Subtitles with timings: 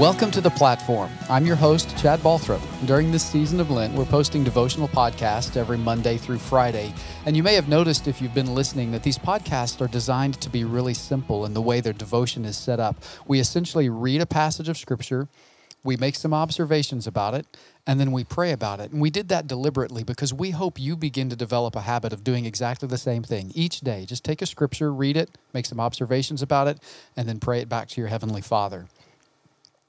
[0.00, 1.08] Welcome to the platform.
[1.30, 2.60] I'm your host, Chad Balthrop.
[2.84, 6.92] During this season of Lent, we're posting devotional podcasts every Monday through Friday.
[7.26, 10.50] And you may have noticed if you've been listening that these podcasts are designed to
[10.50, 12.96] be really simple in the way their devotion is set up.
[13.28, 15.28] We essentially read a passage of Scripture,
[15.84, 17.46] we make some observations about it,
[17.86, 18.90] and then we pray about it.
[18.90, 22.24] And we did that deliberately because we hope you begin to develop a habit of
[22.24, 24.06] doing exactly the same thing each day.
[24.06, 26.80] Just take a scripture, read it, make some observations about it,
[27.16, 28.88] and then pray it back to your Heavenly Father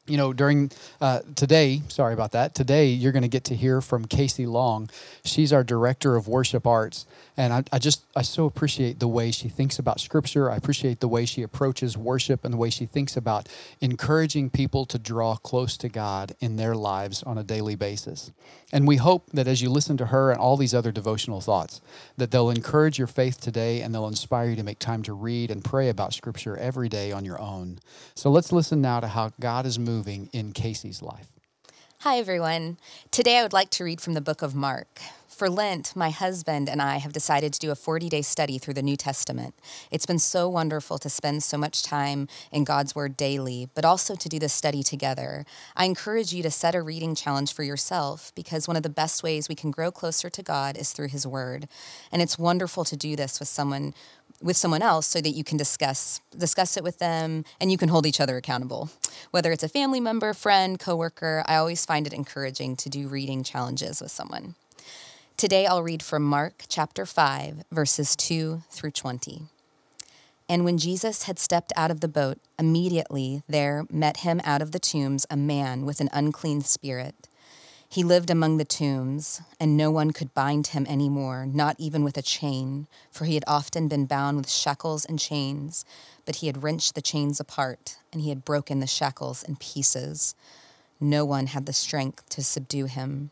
[0.07, 2.53] you know, during uh, today, sorry about that.
[2.53, 4.89] Today, you're going to get to hear from Casey Long.
[5.23, 9.31] She's our director of worship arts, and I, I, just I so appreciate the way
[9.31, 10.51] she thinks about Scripture.
[10.51, 13.49] I appreciate the way she approaches worship and the way she thinks about
[13.81, 18.31] encouraging people to draw close to God in their lives on a daily basis.
[18.71, 21.81] And we hope that as you listen to her and all these other devotional thoughts,
[22.17, 25.49] that they'll encourage your faith today and they'll inspire you to make time to read
[25.49, 27.79] and pray about Scripture every day on your own.
[28.13, 29.94] So let's listen now to how God is moving
[30.33, 31.27] in Casey's life.
[31.99, 32.77] Hi, everyone.
[33.09, 34.99] Today I would like to read from the book of Mark.
[35.35, 38.75] For Lent, my husband and I have decided to do a 40 day study through
[38.75, 39.53] the New Testament.
[39.91, 44.15] It's been so wonderful to spend so much time in God's Word daily, but also
[44.15, 45.45] to do this study together.
[45.75, 49.23] I encourage you to set a reading challenge for yourself because one of the best
[49.23, 51.67] ways we can grow closer to God is through His Word.
[52.13, 53.93] And it's wonderful to do this with someone
[54.41, 57.89] with someone else so that you can discuss discuss it with them and you can
[57.89, 58.89] hold each other accountable
[59.31, 63.43] whether it's a family member friend coworker i always find it encouraging to do reading
[63.43, 64.55] challenges with someone
[65.37, 69.41] Today I'll read from Mark chapter 5, verses 2 through 20.
[70.47, 74.71] And when Jesus had stepped out of the boat, immediately there met him out of
[74.71, 77.27] the tombs a man with an unclean spirit.
[77.89, 82.05] He lived among the tombs, and no one could bind him any more, not even
[82.05, 85.83] with a chain, for he had often been bound with shackles and chains.
[86.23, 90.33] But he had wrenched the chains apart, and he had broken the shackles in pieces.
[90.97, 93.31] No one had the strength to subdue him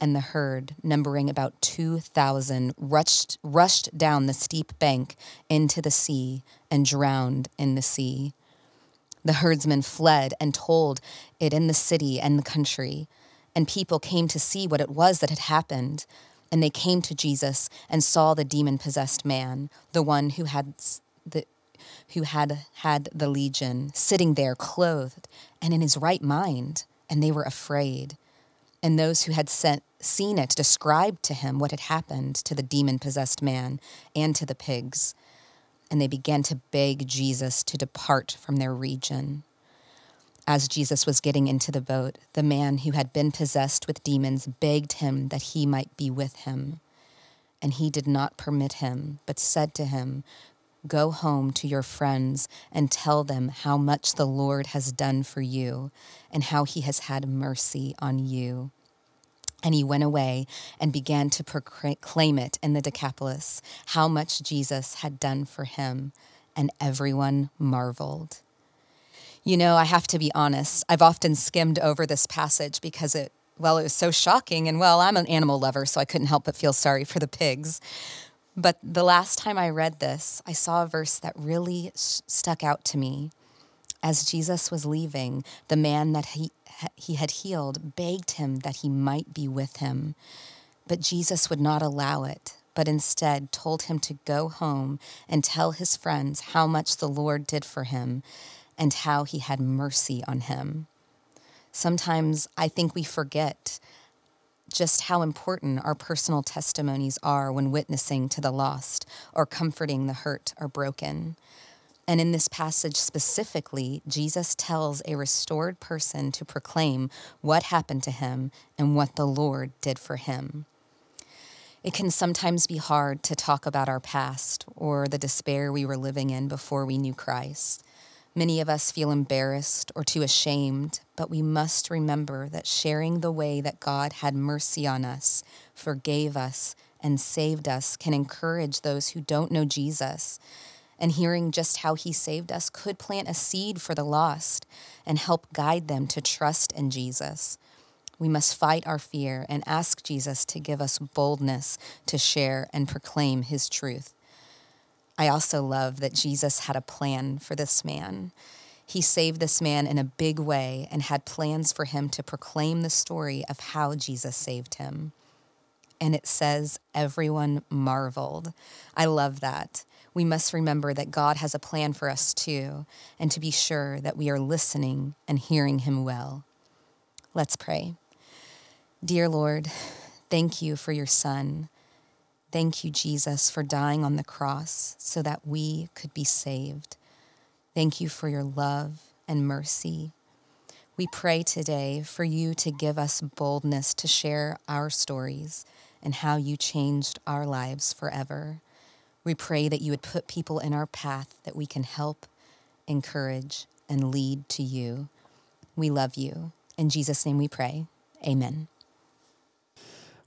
[0.00, 5.16] and the herd, numbering about 2,000, rushed, rushed down the steep bank
[5.48, 8.32] into the sea and drowned in the sea.
[9.24, 11.00] The herdsmen fled and told
[11.40, 13.08] it in the city and the country,
[13.54, 16.06] and people came to see what it was that had happened.
[16.50, 20.74] And they came to Jesus and saw the demon possessed man, the one who had
[21.26, 21.44] the
[22.14, 25.28] who had had the legion, sitting there clothed
[25.60, 28.16] and in his right mind, and they were afraid.
[28.82, 32.62] And those who had sent, seen it described to him what had happened to the
[32.62, 33.80] demon possessed man
[34.14, 35.14] and to the pigs.
[35.90, 39.42] And they began to beg Jesus to depart from their region.
[40.46, 44.46] As Jesus was getting into the boat, the man who had been possessed with demons
[44.46, 46.80] begged him that he might be with him.
[47.60, 50.24] And he did not permit him, but said to him,
[50.86, 55.40] Go home to your friends and tell them how much the Lord has done for
[55.40, 55.90] you
[56.30, 58.70] and how he has had mercy on you.
[59.62, 60.46] And he went away
[60.80, 66.12] and began to proclaim it in the Decapolis, how much Jesus had done for him,
[66.56, 68.40] and everyone marveled.
[69.44, 73.32] You know, I have to be honest, I've often skimmed over this passage because it,
[73.58, 76.44] well, it was so shocking, and well, I'm an animal lover, so I couldn't help
[76.44, 77.80] but feel sorry for the pigs.
[78.56, 82.84] But the last time I read this, I saw a verse that really stuck out
[82.86, 83.30] to me.
[84.02, 86.50] As Jesus was leaving, the man that he,
[86.96, 90.14] he had healed begged him that he might be with him.
[90.86, 94.98] But Jesus would not allow it, but instead told him to go home
[95.28, 98.22] and tell his friends how much the Lord did for him
[98.78, 100.86] and how he had mercy on him.
[101.72, 103.80] Sometimes I think we forget
[104.72, 110.12] just how important our personal testimonies are when witnessing to the lost or comforting the
[110.12, 111.36] hurt or broken.
[112.08, 117.10] And in this passage specifically, Jesus tells a restored person to proclaim
[117.42, 120.64] what happened to him and what the Lord did for him.
[121.84, 125.98] It can sometimes be hard to talk about our past or the despair we were
[125.98, 127.84] living in before we knew Christ.
[128.34, 133.32] Many of us feel embarrassed or too ashamed, but we must remember that sharing the
[133.32, 135.44] way that God had mercy on us,
[135.74, 140.40] forgave us, and saved us can encourage those who don't know Jesus.
[140.98, 144.66] And hearing just how he saved us could plant a seed for the lost
[145.06, 147.56] and help guide them to trust in Jesus.
[148.18, 152.88] We must fight our fear and ask Jesus to give us boldness to share and
[152.88, 154.12] proclaim his truth.
[155.16, 158.32] I also love that Jesus had a plan for this man.
[158.84, 162.82] He saved this man in a big way and had plans for him to proclaim
[162.82, 165.12] the story of how Jesus saved him.
[166.00, 168.52] And it says, everyone marveled.
[168.96, 169.84] I love that.
[170.18, 172.86] We must remember that God has a plan for us too,
[173.20, 176.44] and to be sure that we are listening and hearing him well.
[177.34, 177.94] Let's pray.
[179.04, 179.68] Dear Lord,
[180.28, 181.68] thank you for your Son.
[182.50, 186.96] Thank you, Jesus, for dying on the cross so that we could be saved.
[187.72, 190.14] Thank you for your love and mercy.
[190.96, 195.64] We pray today for you to give us boldness to share our stories
[196.02, 198.62] and how you changed our lives forever.
[199.24, 202.26] We pray that you would put people in our path that we can help,
[202.86, 205.08] encourage, and lead to you.
[205.76, 206.52] We love you.
[206.76, 207.86] In Jesus' name we pray.
[208.26, 208.68] Amen.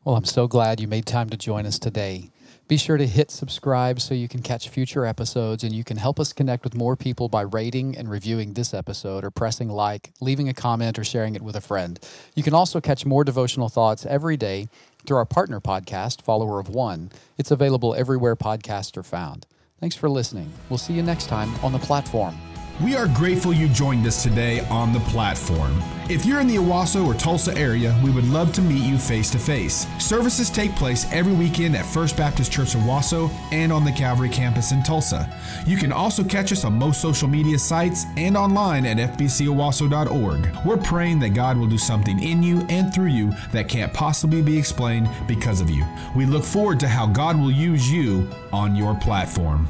[0.04, 2.32] Well, I'm so glad you made time to join us today.
[2.68, 6.20] Be sure to hit subscribe so you can catch future episodes and you can help
[6.20, 10.48] us connect with more people by rating and reviewing this episode or pressing like, leaving
[10.48, 12.00] a comment, or sharing it with a friend.
[12.36, 14.70] You can also catch more devotional thoughts every day
[15.06, 17.12] through our partner podcast, Follower of One.
[17.38, 19.48] It's available everywhere podcasts are found.
[19.80, 20.52] Thanks for listening.
[20.70, 22.38] We'll see you next time on the platform.
[22.84, 26.01] We are grateful you joined us today on the platform.
[26.12, 29.30] If you're in the Owasso or Tulsa area, we would love to meet you face
[29.30, 29.88] to face.
[29.98, 34.74] Services take place every weekend at First Baptist Church Owasso and on the Calvary campus
[34.74, 35.34] in Tulsa.
[35.66, 40.66] You can also catch us on most social media sites and online at fbcowasso.org.
[40.66, 44.42] We're praying that God will do something in you and through you that can't possibly
[44.42, 45.86] be explained because of you.
[46.14, 49.70] We look forward to how God will use you on your platform.